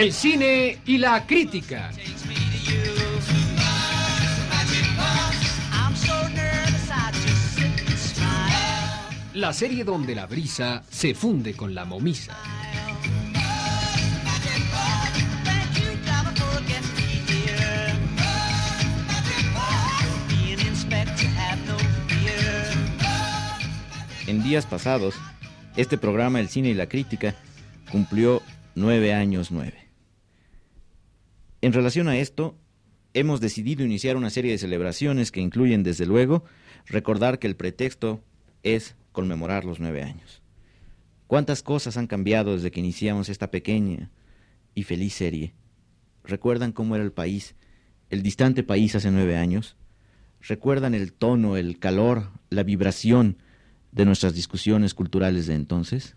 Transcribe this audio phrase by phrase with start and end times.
[0.00, 1.90] El cine y la crítica.
[9.34, 12.34] La serie donde la brisa se funde con la momisa.
[24.26, 25.14] En días pasados,
[25.76, 27.34] este programa El Cine y la Crítica
[27.92, 28.40] cumplió
[28.74, 29.89] nueve años nueve.
[31.62, 32.56] En relación a esto,
[33.12, 36.44] hemos decidido iniciar una serie de celebraciones que incluyen, desde luego,
[36.86, 38.22] recordar que el pretexto
[38.62, 40.42] es conmemorar los nueve años.
[41.26, 44.10] ¿Cuántas cosas han cambiado desde que iniciamos esta pequeña
[44.74, 45.52] y feliz serie?
[46.24, 47.54] ¿Recuerdan cómo era el país,
[48.08, 49.76] el distante país hace nueve años?
[50.40, 53.36] ¿Recuerdan el tono, el calor, la vibración,
[53.92, 56.14] de nuestras discusiones culturales de entonces?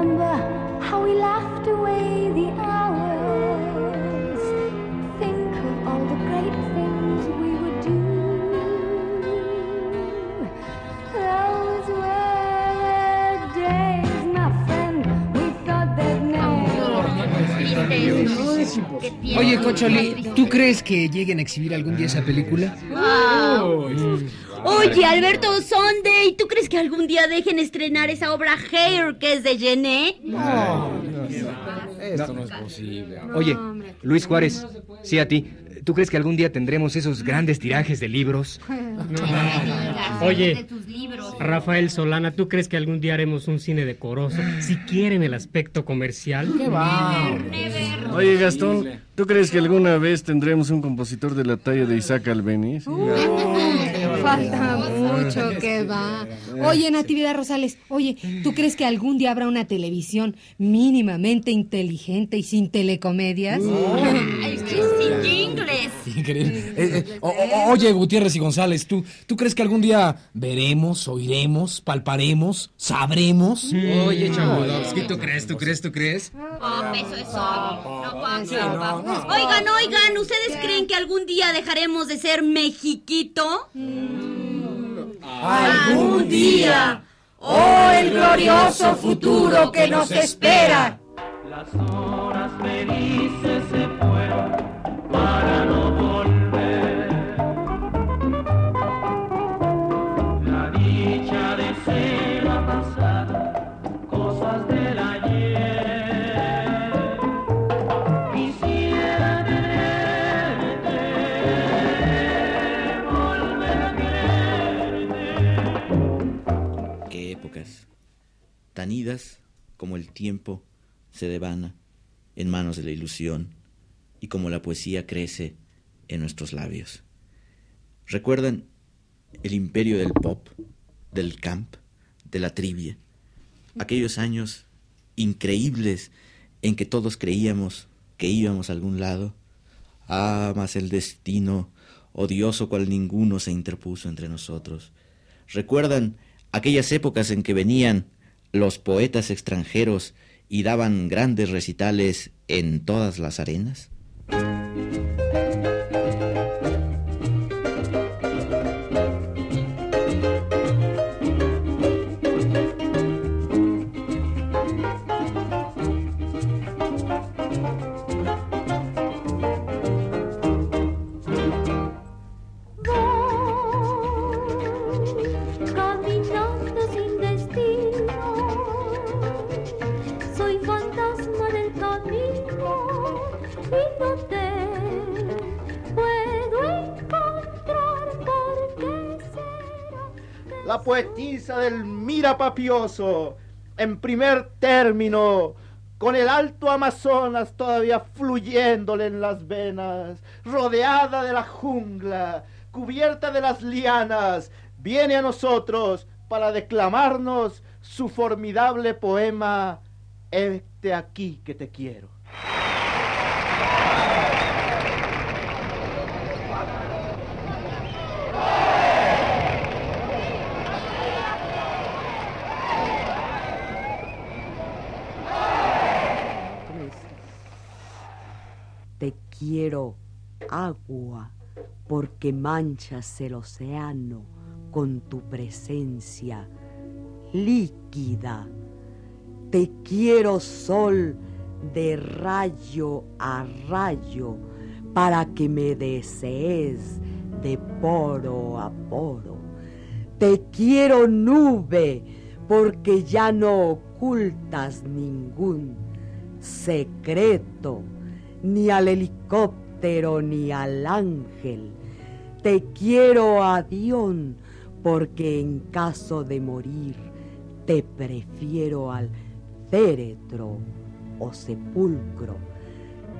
[0.00, 4.40] Remember how we laughed away the hours?
[5.18, 8.00] Think of all the great things we would do.
[11.12, 15.04] Those were the days, my friend.
[15.34, 16.60] We thought they'd never.
[19.36, 22.74] Oye, Cocholi, ¿tú crees que lleguen a exhibir algún día esa película?
[24.64, 29.42] Oye, Alberto Sunday, ¿tú crees que algún día dejen estrenar esa obra Hair que es
[29.42, 30.16] de Gené?
[32.00, 33.20] Esto no es posible.
[33.34, 33.56] Oye,
[34.02, 34.66] Luis Juárez,
[35.02, 35.50] sí a ti.
[35.84, 38.60] ¿Tú crees que algún día tendremos esos grandes tirajes de libros?
[40.20, 40.66] Oye,
[41.38, 44.38] Rafael Solana, ¿tú crees que algún día haremos un cine decoroso?
[44.60, 46.52] Si quieren el aspecto comercial.
[46.58, 47.34] ¿Qué va?
[48.14, 52.28] Oye, Gastón, ¿tú crees que alguna vez tendremos un compositor de la talla de Isaac
[52.28, 52.84] Albeniz?
[54.22, 56.26] Falta mucho que va.
[56.64, 62.42] Oye, Natividad Rosales, oye, ¿tú crees que algún día habrá una televisión mínimamente inteligente y
[62.42, 63.62] sin telecomedias?
[63.62, 63.70] Sin
[66.30, 66.74] Increíble.
[66.76, 71.08] Eh, eh, o- o- oye, Gutiérrez y González, ¿tú, ¿tú crees que algún día veremos,
[71.08, 73.72] oiremos, palparemos, sabremos?
[74.06, 76.32] Oye, Chabulovsky, ¿tú crees, tú crees, tú crees?
[76.60, 78.02] Oh, eso es obvio.
[78.04, 78.12] No,
[78.78, 79.32] guapo, guapo.
[79.32, 83.68] Oigan, oigan, ¿ustedes creen que algún día dejaremos de ser Mexiquito?
[85.22, 87.02] Algún día.
[87.38, 90.98] Oh, el glorioso futuro que nos espera.
[91.48, 94.52] Las horas felices se fueron
[95.10, 95.79] para no
[120.20, 120.62] tiempo
[121.12, 121.74] se devana
[122.36, 123.54] en manos de la ilusión
[124.20, 125.56] y como la poesía crece
[126.08, 127.02] en nuestros labios.
[128.06, 128.64] ¿Recuerdan
[129.42, 130.46] el imperio del pop,
[131.10, 131.76] del camp,
[132.30, 132.98] de la trivia?
[133.78, 134.66] Aquellos años
[135.16, 136.10] increíbles
[136.60, 137.88] en que todos creíamos
[138.18, 139.34] que íbamos a algún lado.
[140.06, 141.70] Ah, mas el destino,
[142.12, 144.92] odioso cual ninguno, se interpuso entre nosotros.
[145.48, 146.18] ¿Recuerdan
[146.52, 148.04] aquellas épocas en que venían
[148.52, 150.14] los poetas extranjeros
[150.48, 153.90] y daban grandes recitales en todas las arenas?
[191.58, 193.36] Del Mira Papioso,
[193.76, 195.54] en primer término,
[195.98, 203.40] con el alto Amazonas todavía fluyéndole en las venas, rodeada de la jungla, cubierta de
[203.40, 209.80] las lianas, viene a nosotros para declamarnos su formidable poema,
[210.30, 212.08] Este aquí que te quiero.
[229.50, 229.96] Quiero
[230.48, 231.32] agua
[231.88, 234.22] porque manchas el océano
[234.70, 236.48] con tu presencia
[237.32, 238.46] líquida.
[239.50, 241.16] Te quiero sol
[241.74, 244.36] de rayo a rayo
[244.94, 247.00] para que me desees
[247.42, 249.36] de poro a poro.
[250.20, 252.04] Te quiero nube
[252.46, 255.74] porque ya no ocultas ningún
[256.38, 257.82] secreto,
[258.42, 261.70] ni al helicóptero ni al ángel.
[262.42, 264.36] Te quiero avión
[264.82, 266.96] porque en caso de morir
[267.66, 269.10] te prefiero al
[269.70, 270.58] féretro
[271.18, 272.36] o sepulcro.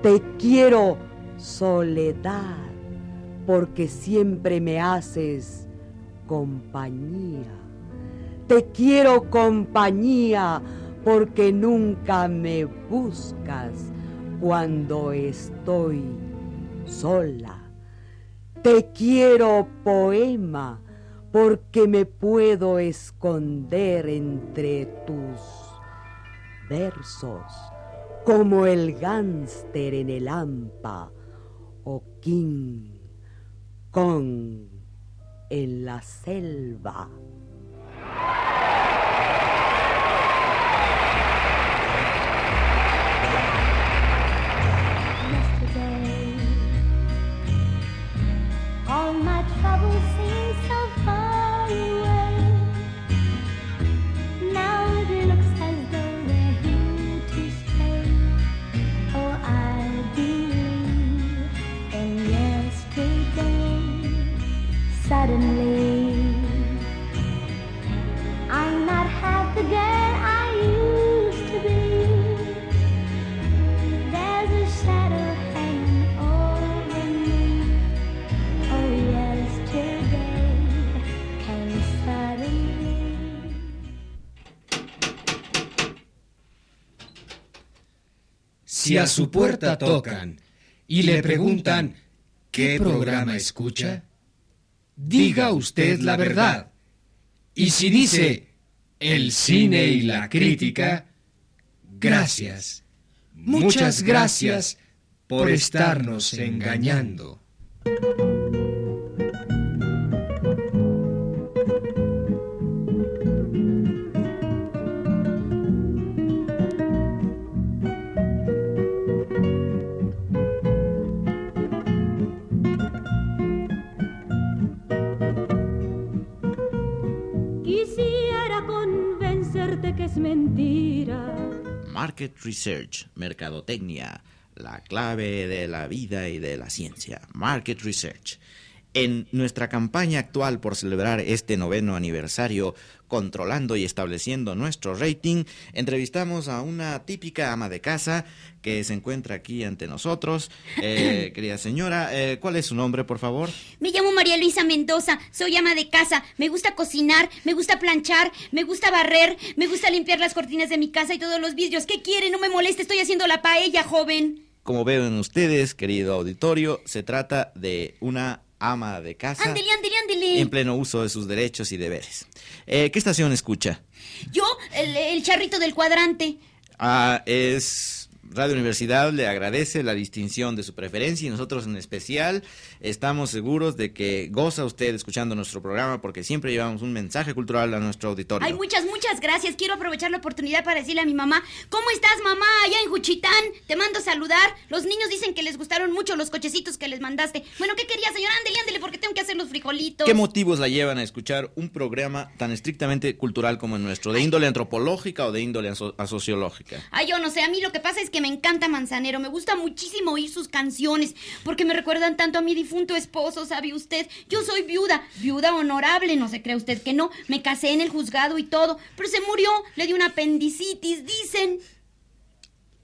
[0.02, 0.96] Te quiero
[1.36, 2.56] soledad
[3.46, 5.68] porque siempre me haces
[6.26, 7.52] compañía.
[8.46, 10.62] Te quiero compañía
[11.04, 13.89] porque nunca me buscas
[14.40, 16.02] cuando estoy
[16.86, 17.70] sola.
[18.62, 20.80] Te quiero poema
[21.30, 25.40] porque me puedo esconder entre tus
[26.68, 27.44] versos
[28.24, 31.10] como el gánster en el hampa
[31.84, 32.90] o King
[33.90, 34.68] Kong
[35.48, 37.08] en la selva.
[88.80, 90.40] Si a su puerta tocan
[90.88, 91.96] y le preguntan
[92.50, 94.04] ¿qué programa escucha?
[94.96, 96.72] Diga usted la verdad.
[97.54, 98.54] Y si dice
[98.98, 101.08] el cine y la crítica,
[101.98, 102.82] gracias.
[103.34, 104.78] Muchas gracias
[105.26, 107.42] por estarnos engañando.
[132.20, 134.20] Market Research, Mercadotecnia,
[134.56, 137.22] la clave de la vida y de la ciencia.
[137.32, 138.38] Market Research.
[138.92, 142.74] En nuestra campaña actual por celebrar este noveno aniversario,
[143.06, 148.24] controlando y estableciendo nuestro rating, entrevistamos a una típica ama de casa
[148.62, 150.50] que se encuentra aquí ante nosotros.
[150.82, 153.48] Eh, querida señora, eh, ¿cuál es su nombre, por favor?
[153.78, 158.32] Me llamo María Luisa Mendoza, soy ama de casa, me gusta cocinar, me gusta planchar,
[158.50, 161.86] me gusta barrer, me gusta limpiar las cortinas de mi casa y todos los vidrios.
[161.86, 162.30] ¿Qué quiere?
[162.30, 164.46] No me moleste, estoy haciendo la paella, joven.
[164.64, 169.54] Como ven ustedes, querido auditorio, se trata de una ama de casa
[170.12, 172.26] en pleno uso de sus derechos y deberes.
[172.66, 173.82] Eh, ¿Qué estación escucha?
[174.30, 176.36] Yo, el, el charrito del cuadrante.
[176.78, 182.44] Ah, es Radio Universidad le agradece la distinción de su preferencia y nosotros en especial
[182.80, 187.72] estamos seguros de que goza usted escuchando nuestro programa porque siempre llevamos un mensaje cultural
[187.74, 188.46] a nuestro auditorio.
[188.46, 189.56] Ay, muchas, muchas gracias.
[189.56, 192.46] Quiero aprovechar la oportunidad para decirle a mi mamá, ¿cómo estás, mamá?
[192.64, 193.30] Allá en Juchitán.
[193.66, 194.54] Te mando a saludar.
[194.68, 197.44] Los niños dicen que les gustaron mucho los cochecitos que les mandaste.
[197.58, 198.32] Bueno, ¿qué quería, señora?
[198.38, 200.06] Ándele, ándele, porque tengo que hacer los frijolitos.
[200.06, 204.12] ¿Qué motivos la llevan a escuchar un programa tan estrictamente cultural como el nuestro?
[204.12, 206.82] ¿De índole antropológica o de índole aso- sociológica?
[206.90, 209.28] Ay, yo no sé, a mí lo que pasa es que me encanta Manzanero, me
[209.28, 214.06] gusta muchísimo oír sus canciones, porque me recuerdan tanto a mi difunto esposo, ¿sabe usted?
[214.28, 217.88] Yo soy viuda, viuda honorable, no se cree usted que no, me casé en el
[217.88, 221.58] juzgado y todo, pero se murió, le dio una apendicitis, dicen.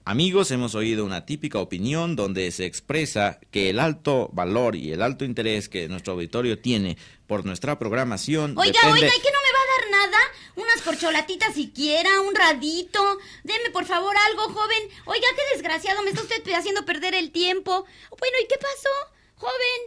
[0.03, 5.01] Amigos, hemos oído una típica opinión donde se expresa que el alto valor y el
[5.01, 9.05] alto interés que nuestro auditorio tiene por nuestra programación Oiga, depende...
[9.05, 10.17] oiga, ¿y que no me va a dar nada?
[10.55, 13.17] Unas corcholatitas siquiera, un radito.
[13.43, 14.83] Deme por favor algo, joven.
[15.05, 17.85] Oiga, qué desgraciado, me está usted haciendo perder el tiempo.
[18.19, 19.81] Bueno, ¿y qué pasó, ¡Joven!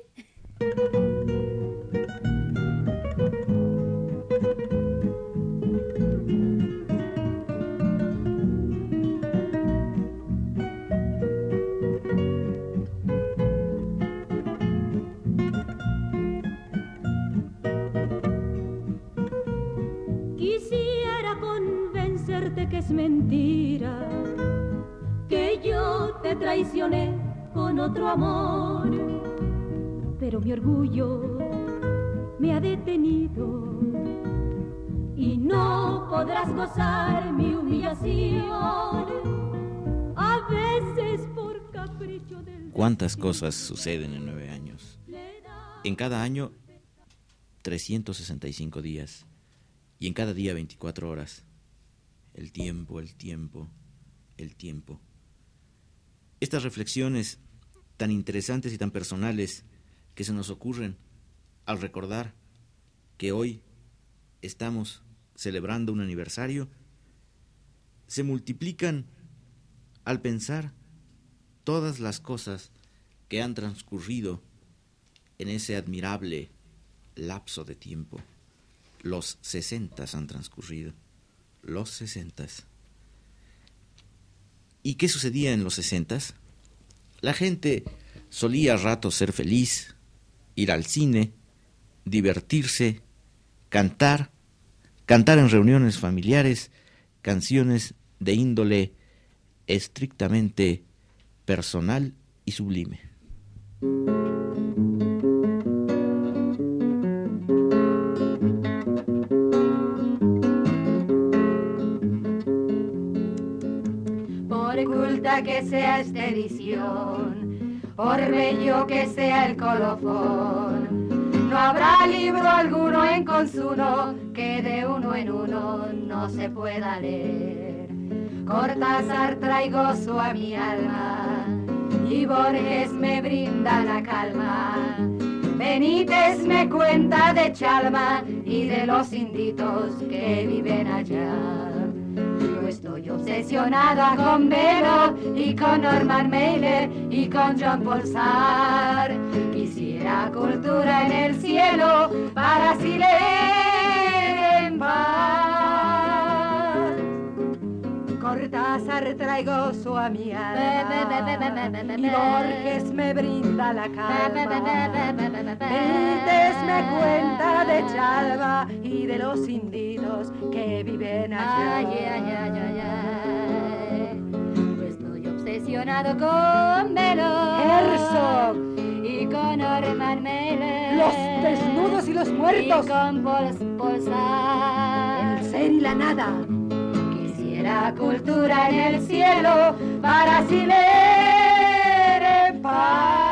[22.68, 23.90] Que es mentira
[25.28, 27.18] que yo te traicioné
[27.52, 29.19] con otro amor
[30.30, 31.38] pero mi orgullo
[32.38, 33.80] me ha detenido
[35.16, 39.06] y no podrás gozar mi humillación.
[40.14, 42.70] A veces por capricho del...
[42.70, 45.00] ¿Cuántas cosas suceden en nueve años?
[45.82, 46.52] En cada año,
[47.62, 49.26] 365 días.
[49.98, 51.44] Y en cada día, 24 horas.
[52.34, 53.68] El tiempo, el tiempo,
[54.36, 55.00] el tiempo.
[56.38, 57.40] Estas reflexiones
[57.96, 59.64] tan interesantes y tan personales
[60.14, 60.96] que se nos ocurren
[61.66, 62.34] al recordar
[63.16, 63.62] que hoy
[64.42, 65.02] estamos
[65.34, 66.68] celebrando un aniversario,
[68.06, 69.06] se multiplican
[70.04, 70.72] al pensar
[71.64, 72.70] todas las cosas
[73.28, 74.42] que han transcurrido
[75.38, 76.50] en ese admirable
[77.14, 78.20] lapso de tiempo.
[79.02, 80.92] Los sesentas han transcurrido.
[81.62, 82.64] Los sesentas.
[84.82, 86.34] ¿Y qué sucedía en los sesentas?
[87.20, 87.84] La gente
[88.30, 89.94] solía a ratos ser feliz,
[90.54, 91.32] ir al cine,
[92.04, 93.02] divertirse,
[93.68, 94.30] cantar,
[95.06, 96.70] cantar en reuniones familiares
[97.22, 98.94] canciones de índole
[99.66, 100.84] estrictamente
[101.44, 102.14] personal
[102.44, 103.00] y sublime.
[114.48, 117.49] Por culta que sea esta edición,
[118.02, 125.14] por bello que sea el colofón, no habrá libro alguno en consuno que de uno
[125.14, 127.90] en uno no se pueda leer.
[128.46, 131.44] Cortázar traigo gozo a mi alma
[132.08, 134.96] y Borges me brinda la calma.
[135.58, 141.79] Benítez me cuenta de Chalma y de los inditos que viven allá.
[142.82, 149.18] Estoy obsesionada con Vero y con Norman Mailer y con John Sartre.
[149.52, 151.99] Quisiera cultura en el cielo
[159.14, 164.28] Traigo su a mi alma y Borges me brinda la calma.
[165.58, 171.76] Benítez me cuenta de Chalva y de los inditos que viven allá.
[171.76, 172.82] Ay, ay,
[174.88, 177.58] estoy obsesionado con Velo.
[177.62, 178.56] Herzog.
[179.04, 180.96] Y con Norman Mailer.
[180.96, 182.86] Los desnudos y los muertos.
[182.86, 185.38] Y con Paul Sartre.
[185.38, 186.59] El ser y la nada.
[187.60, 193.29] Quisiera cultura en el cielo para así leer en paz.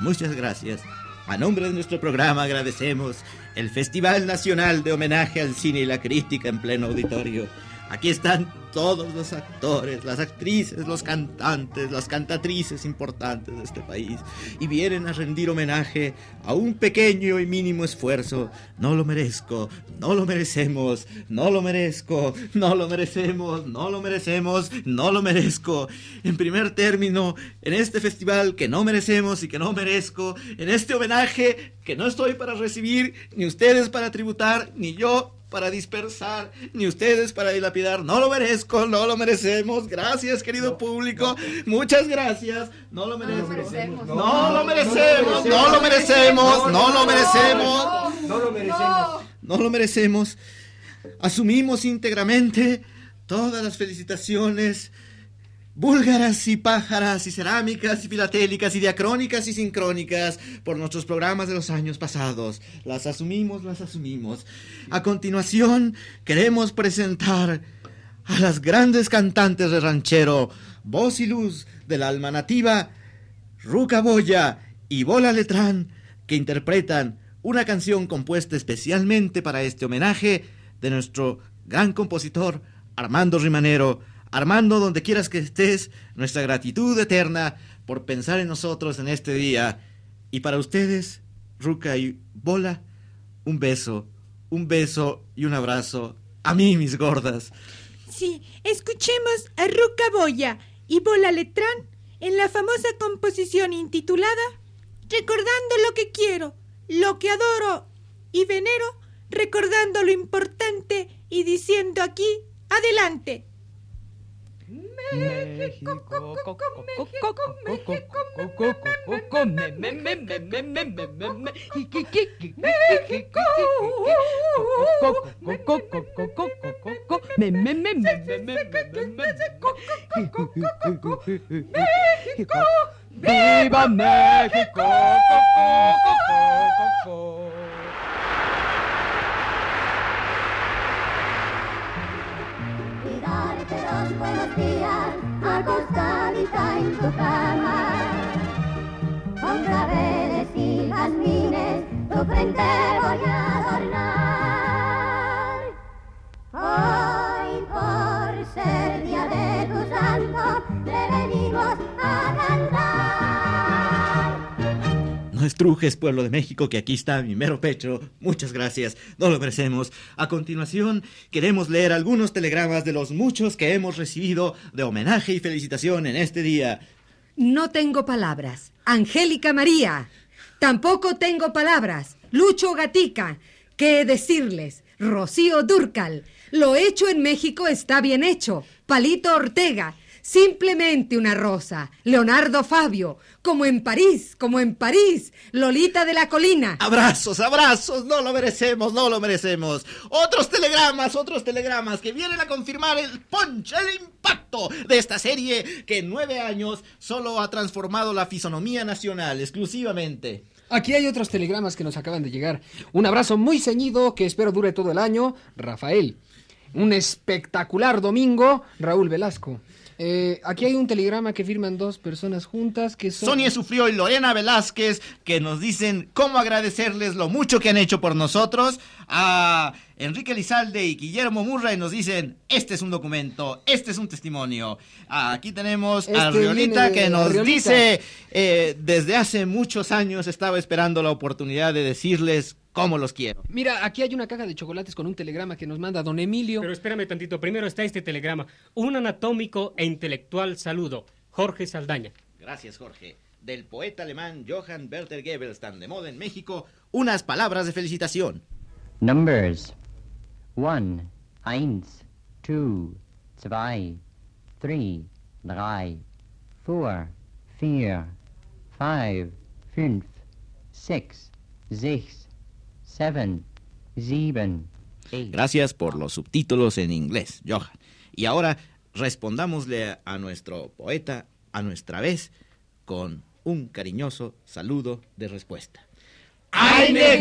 [0.00, 0.82] Muchas gracias.
[1.26, 3.16] A nombre de nuestro programa agradecemos
[3.56, 7.48] el Festival Nacional de Homenaje al Cine y la Crítica en pleno auditorio.
[7.88, 14.18] Aquí están todos los actores, las actrices, los cantantes, las cantatrices importantes de este país
[14.60, 16.12] y vienen a rendir homenaje
[16.44, 18.50] a un pequeño y mínimo esfuerzo.
[18.78, 24.70] No lo merezco, no lo merecemos, no lo merezco, no lo merecemos, no lo merecemos,
[24.84, 25.88] no lo merezco.
[26.22, 30.94] En primer término, en este festival que no merecemos y que no merezco, en este
[30.94, 36.86] homenaje que no estoy para recibir, ni ustedes para tributar, ni yo para dispersar, ni
[36.86, 38.04] ustedes para dilapidar.
[38.04, 39.88] No lo merezco, no lo merecemos.
[39.88, 41.34] Gracias, querido público.
[41.64, 42.68] Muchas gracias.
[42.90, 44.06] No lo merecemos.
[44.06, 48.22] No lo merecemos, no lo merecemos, no lo merecemos.
[48.28, 49.22] No lo merecemos.
[49.40, 50.36] No lo merecemos.
[51.20, 52.82] Asumimos íntegramente
[53.24, 54.92] todas las felicitaciones
[55.76, 61.54] búlgaras y pájaras y cerámicas y filatélicas y diacrónicas y sincrónicas por nuestros programas de
[61.54, 62.62] los años pasados.
[62.84, 64.46] Las asumimos, las asumimos.
[64.90, 67.60] A continuación, queremos presentar
[68.24, 70.50] a las grandes cantantes de ranchero,
[70.82, 72.90] voz y luz del alma nativa,
[73.62, 75.88] Ruca Boya y Bola Letrán,
[76.26, 80.44] que interpretan una canción compuesta especialmente para este homenaje
[80.80, 82.62] de nuestro gran compositor
[82.96, 84.15] Armando Rimanero.
[84.30, 87.56] Armando, donde quieras que estés, nuestra gratitud eterna
[87.86, 89.84] por pensar en nosotros en este día.
[90.30, 91.22] Y para ustedes,
[91.58, 92.82] Ruca y Bola,
[93.44, 94.06] un beso,
[94.50, 96.16] un beso y un abrazo.
[96.42, 97.52] A mí, mis gordas.
[98.10, 101.88] Sí, escuchemos a Ruca Boya y Bola Letrán
[102.20, 104.60] en la famosa composición intitulada
[105.08, 106.54] Recordando lo que quiero,
[106.88, 107.86] lo que adoro
[108.32, 108.84] y venero,
[109.30, 112.26] recordando lo importante y diciendo aquí,
[112.68, 113.46] adelante.
[131.76, 132.58] México,
[133.10, 134.82] ¡Viva México!
[136.06, 137.65] y darte
[143.70, 147.96] los buenos días acostadita en tu cama.
[149.40, 152.62] Con claveles y jazmines tu frente
[153.02, 153.85] voy a.
[165.56, 168.10] estrujes, pueblo de México, que aquí está mi mero pecho.
[168.20, 169.90] Muchas gracias, no lo merecemos.
[170.18, 175.40] A continuación, queremos leer algunos telegramas de los muchos que hemos recibido de homenaje y
[175.40, 176.80] felicitación en este día.
[177.36, 178.72] No tengo palabras.
[178.84, 180.10] Angélica María.
[180.58, 182.18] Tampoco tengo palabras.
[182.32, 183.38] Lucho Gatica.
[183.78, 184.84] ¿Qué decirles?
[184.98, 186.24] Rocío Durcal.
[186.50, 188.62] Lo hecho en México está bien hecho.
[188.84, 189.94] Palito Ortega.
[190.26, 191.88] Simplemente una rosa.
[192.02, 193.18] Leonardo Fabio.
[193.42, 195.32] Como en París, como en París.
[195.52, 196.76] Lolita de la Colina.
[196.80, 199.86] Abrazos, abrazos, no lo merecemos, no lo merecemos.
[200.10, 205.84] Otros telegramas, otros telegramas que vienen a confirmar el punch, el impacto de esta serie
[205.86, 210.42] que en nueve años solo ha transformado la fisonomía nacional exclusivamente.
[210.70, 212.62] Aquí hay otros telegramas que nos acaban de llegar.
[212.92, 216.16] Un abrazo muy ceñido que espero dure todo el año, Rafael.
[216.74, 219.60] Un espectacular domingo, Raúl Velasco.
[219.98, 223.30] Eh, aquí hay un telegrama que firman dos personas juntas que son...
[223.30, 228.00] Sonia Sufrió y Lorena Velázquez que nos dicen cómo agradecerles lo mucho que han hecho
[228.00, 228.78] por nosotros.
[229.08, 234.08] A Enrique Lizalde y Guillermo Murray nos dicen, este es un documento, este es un
[234.08, 234.78] testimonio.
[235.08, 241.02] Aquí tenemos a Este Riolita que nos dice, eh, desde hace muchos años estaba esperando
[241.02, 243.42] la oportunidad de decirles cómo los quiero.
[243.48, 246.60] Mira, aquí hay una caja de chocolates con un telegrama que nos manda don Emilio.
[246.60, 248.46] Pero espérame tantito, primero está este telegrama.
[248.74, 251.06] Un anatómico e intelectual saludo.
[251.30, 252.12] Jorge Saldaña.
[252.38, 253.16] Gracias, Jorge.
[253.40, 258.42] Del poeta alemán Johann Werther Goebbels, tan de moda en México, unas palabras de felicitación.
[259.00, 259.74] Numbers.
[260.56, 261.08] One,
[261.46, 262.04] eins,
[262.42, 262.94] two,
[263.38, 263.98] zwei,
[264.60, 265.06] three,
[265.42, 265.98] drei,
[266.62, 267.08] four,
[267.58, 268.04] vier,
[268.78, 269.30] five,
[269.74, 270.04] fünf,
[270.72, 271.30] six,
[271.70, 272.25] sechs,
[272.96, 273.44] seven,
[273.96, 274.68] sieben,
[275.12, 275.30] eight.
[275.30, 277.78] Gracias por los subtítulos en inglés, Johan.
[278.14, 278.56] Y ahora
[278.94, 282.32] respondámosle a nuestro poeta a nuestra vez
[282.86, 285.86] con un cariñoso saludo de respuesta.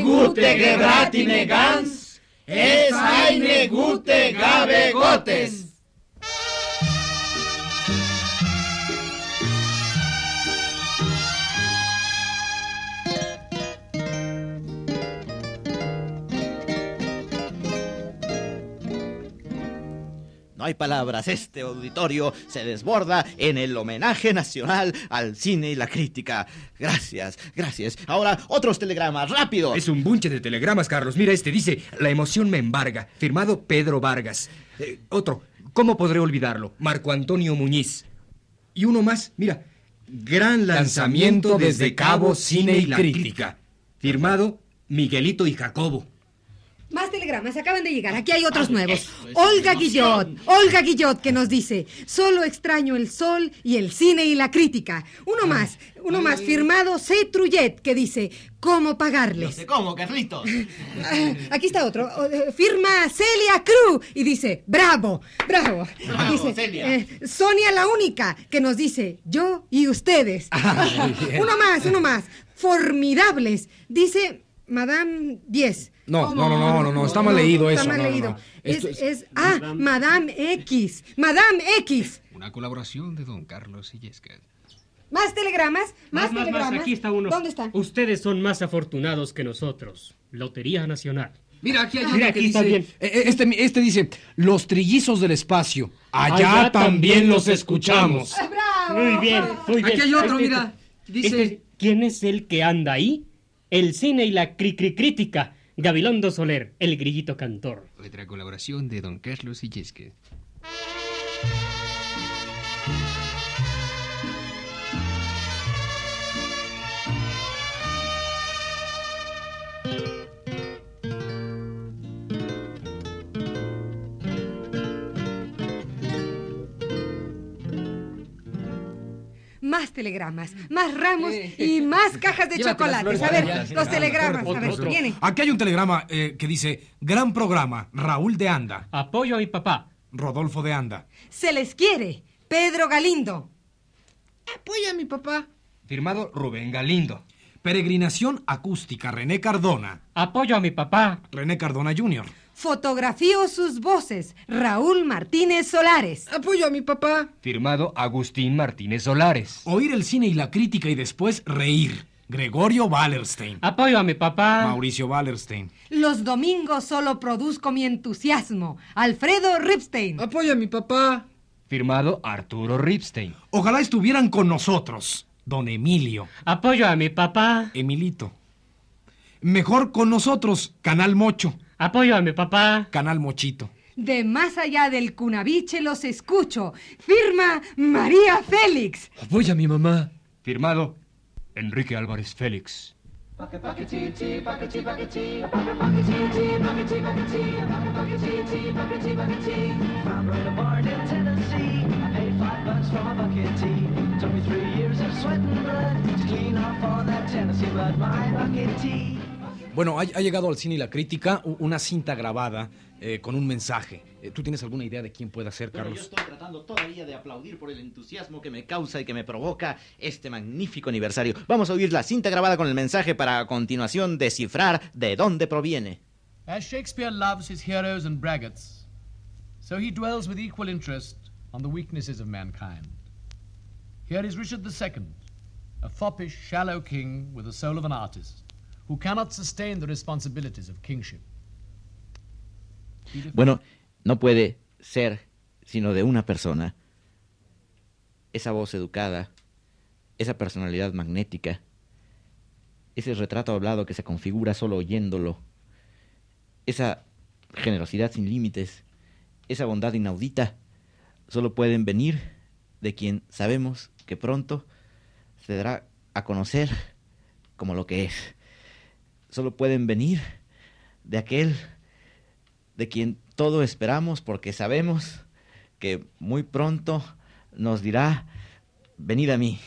[0.01, 4.33] Gute Gans es gute
[20.55, 25.87] No hay palabras, este auditorio se desborda en el homenaje nacional al cine y la
[25.87, 26.47] crítica.
[26.79, 27.97] Gracias, gracias.
[28.07, 29.75] Ahora, otros telegramas, rápido.
[29.75, 31.17] Es un bunche de telegramas, Carlos.
[31.17, 33.09] Mira, este dice, la emoción me embarga.
[33.17, 34.49] Firmado Pedro Vargas.
[34.79, 36.73] Eh, otro, ¿cómo podré olvidarlo?
[36.79, 38.05] Marco Antonio Muñiz.
[38.73, 39.63] Y uno más, mira,
[40.07, 43.57] gran lanzamiento desde Cabo Cine y la Crítica.
[43.99, 46.05] Firmado Miguelito y Jacobo.
[46.91, 48.15] Más telegramas, acaban de llegar.
[48.15, 49.09] Aquí hay otros nuevos.
[49.33, 54.35] Olga Guillot, Olga Guillot que nos dice, solo extraño el sol y el cine y
[54.35, 55.03] la crítica.
[55.25, 57.25] Uno más, uno más, firmado C.
[57.25, 59.55] Trullet, que dice, ¿cómo pagarles?
[59.55, 60.45] sé cómo, Carlitos.
[61.49, 62.07] Aquí está otro.
[62.31, 65.87] Eh, Firma Celia Cruz y dice, bravo, bravo.
[66.07, 66.95] Bravo, dice, Celia.
[66.95, 70.49] eh, Sonia la única que nos dice, yo y ustedes.
[71.39, 72.25] uno más, uno más.
[72.55, 73.67] Formidables.
[73.89, 75.91] Dice Madame 10.
[76.07, 77.81] No, no, no, no, no, no, está mal leído eso.
[77.81, 78.31] Está mal leído.
[78.31, 78.37] no.
[78.63, 81.03] Es, Esto es- es- ah, Madame X.
[81.17, 82.21] Madame X.
[82.33, 84.39] Una colaboración de don Carlos Illescas.
[85.11, 86.81] Más telegramas, más, Más, más, más, telegramas.
[86.81, 87.29] aquí está uno.
[87.29, 87.69] ¿Dónde están?
[87.73, 90.15] Ustedes son más afortunados que nosotros.
[90.31, 91.31] Lotería Nacional.
[91.61, 92.69] Mira, aquí hay Mira, aquí que está dice...
[92.79, 92.87] bien.
[92.99, 95.89] Eh, eh, Este, este dice, los trillizos del espacio.
[96.11, 98.35] Allá, también los escuchamos.
[98.93, 99.85] Muy bien, muy bien.
[99.85, 100.73] Aquí hay otro, Este- mira.
[101.07, 101.27] Dice...
[101.43, 103.25] este- ¿Quién es el que anda ahí?
[103.71, 105.55] El cine y la cri cri crítica.
[105.77, 107.89] Gabilondo Soler, el grillito cantor.
[107.99, 109.69] Otra colaboración de Don Carlos y
[129.77, 133.21] Más telegramas, más ramos y más cajas de chocolates.
[133.21, 135.15] A ver, los telegramas, a ver, vienen.
[135.19, 138.87] Aquí hay un telegrama eh, que dice, gran programa, Raúl de Anda.
[138.89, 139.89] Apoyo a mi papá.
[140.13, 141.07] Rodolfo de Anda.
[141.29, 142.23] Se les quiere.
[142.47, 143.49] Pedro Galindo.
[144.55, 145.47] Apoya a mi papá.
[145.85, 147.25] Firmado Rubén Galindo.
[147.61, 150.03] Peregrinación acústica, René Cardona.
[150.13, 151.19] Apoyo a mi papá.
[151.33, 152.25] René Cardona Jr.
[152.55, 154.33] Fotografío sus voces.
[154.47, 156.31] Raúl Martínez Solares.
[156.31, 157.27] Apoyo a mi papá.
[157.41, 159.61] Firmado Agustín Martínez Solares.
[159.65, 162.05] Oír el cine y la crítica y después reír.
[162.29, 163.57] Gregorio Wallerstein.
[163.61, 164.67] Apoyo a mi papá.
[164.67, 165.69] Mauricio Wallerstein.
[165.89, 168.77] Los domingos solo produzco mi entusiasmo.
[168.95, 170.21] Alfredo Ripstein.
[170.21, 171.25] Apoyo a mi papá.
[171.67, 173.35] Firmado Arturo Ripstein.
[173.49, 175.27] Ojalá estuvieran con nosotros.
[175.43, 176.29] Don Emilio.
[176.45, 177.69] Apoyo a mi papá.
[177.73, 178.31] Emilito.
[179.41, 181.53] Mejor con nosotros, Canal Mocho.
[181.77, 182.87] Apoyo a mi papá.
[182.89, 183.69] Canal Mochito.
[183.95, 186.73] De más allá del cunaviche los escucho.
[186.99, 189.11] Firma María Félix.
[189.21, 190.11] Apoya a mi mamá.
[190.41, 190.97] Firmado
[191.55, 192.95] Enrique Álvarez Félix.
[209.75, 212.69] Bueno, ha, ha llegado al cine y la crítica una cinta grabada
[213.01, 214.03] eh, con un mensaje.
[214.21, 216.05] Eh, ¿Tú tienes alguna idea de quién pueda ser, Pero yo Carlos?
[216.05, 219.77] estoy tratando todavía de aplaudir por el entusiasmo que me causa y que me provoca
[219.99, 221.33] este magnífico aniversario.
[221.47, 225.45] Vamos a oír la cinta grabada con el mensaje para a continuación descifrar de dónde
[225.45, 225.99] proviene.
[226.47, 228.87] As Shakespeare loves his heroes and braggarts,
[229.59, 231.17] so he dwells with equal interest
[231.51, 232.87] on the weaknesses of mankind.
[234.07, 235.03] Here is Richard II,
[235.83, 238.43] a foppish, shallow king with the soul of an artist,
[238.87, 241.19] who cannot sustain the responsibilities of kingship.
[243.33, 243.61] Bueno,
[244.03, 245.19] no puede ser
[245.65, 246.75] sino de una persona.
[248.33, 249.31] Esa voz educada,
[250.17, 251.61] esa personalidad magnética,
[252.95, 255.39] ese retrato hablado que se configura solo oyéndolo,
[256.65, 257.03] esa
[257.53, 258.83] generosidad sin límites,
[259.47, 260.55] esa bondad inaudita,
[261.27, 262.19] solo pueden venir
[262.81, 264.65] de quien sabemos que pronto
[265.45, 266.69] se dará a conocer
[267.55, 268.34] como lo que es.
[269.35, 270.21] Solo pueden venir
[271.03, 271.57] de aquel
[272.77, 275.25] de quien todo esperamos porque sabemos
[275.77, 277.03] que muy pronto
[277.51, 278.27] nos dirá,
[278.97, 279.59] venid a mí.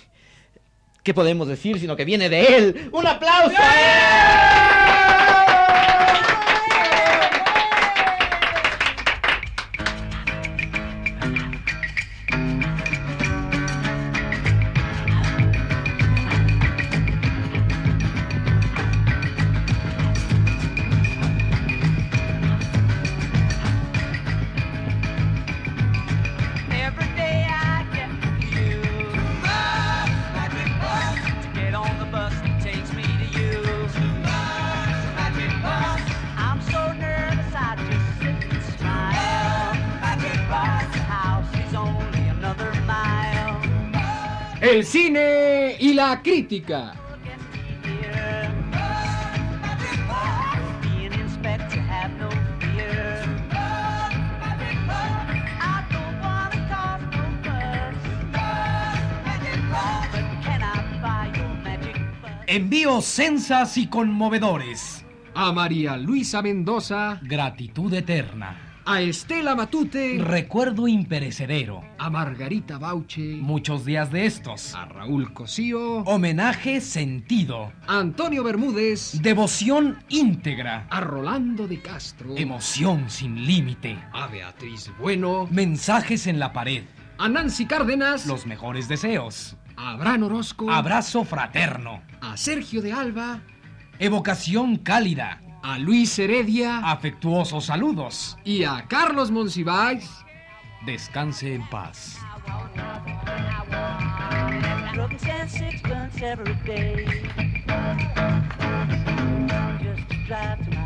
[1.02, 2.88] ¿Qué podemos decir sino que viene de él?
[2.94, 3.58] ¡Un aplauso!
[46.08, 46.64] Magic
[62.46, 65.04] Envíos sensas y conmovedores.
[65.34, 67.20] A María Luisa Mendoza.
[67.22, 68.67] Gratitud eterna.
[68.90, 70.16] A Estela Matute.
[70.18, 71.82] Recuerdo imperecedero.
[71.98, 73.36] A Margarita Bauche.
[73.36, 74.74] Muchos días de estos.
[74.74, 75.98] A Raúl Cosío.
[76.06, 77.70] Homenaje sentido.
[77.86, 79.20] A Antonio Bermúdez.
[79.20, 80.86] Devoción íntegra.
[80.88, 82.34] A Rolando de Castro.
[82.38, 83.98] Emoción sin límite.
[84.14, 85.46] A Beatriz Bueno.
[85.50, 86.84] Mensajes en la pared.
[87.18, 88.24] A Nancy Cárdenas.
[88.24, 89.58] Los mejores deseos.
[89.76, 90.70] A Abraham Orozco.
[90.70, 92.00] Abrazo fraterno.
[92.22, 93.42] A Sergio de Alba.
[93.98, 95.42] Evocación cálida.
[95.68, 96.78] A Luis Heredia.
[96.78, 98.38] Afectuosos saludos.
[98.42, 100.08] Y a Carlos Monsiváis.
[100.86, 102.16] Descanse en paz.
[110.28, 110.77] drive to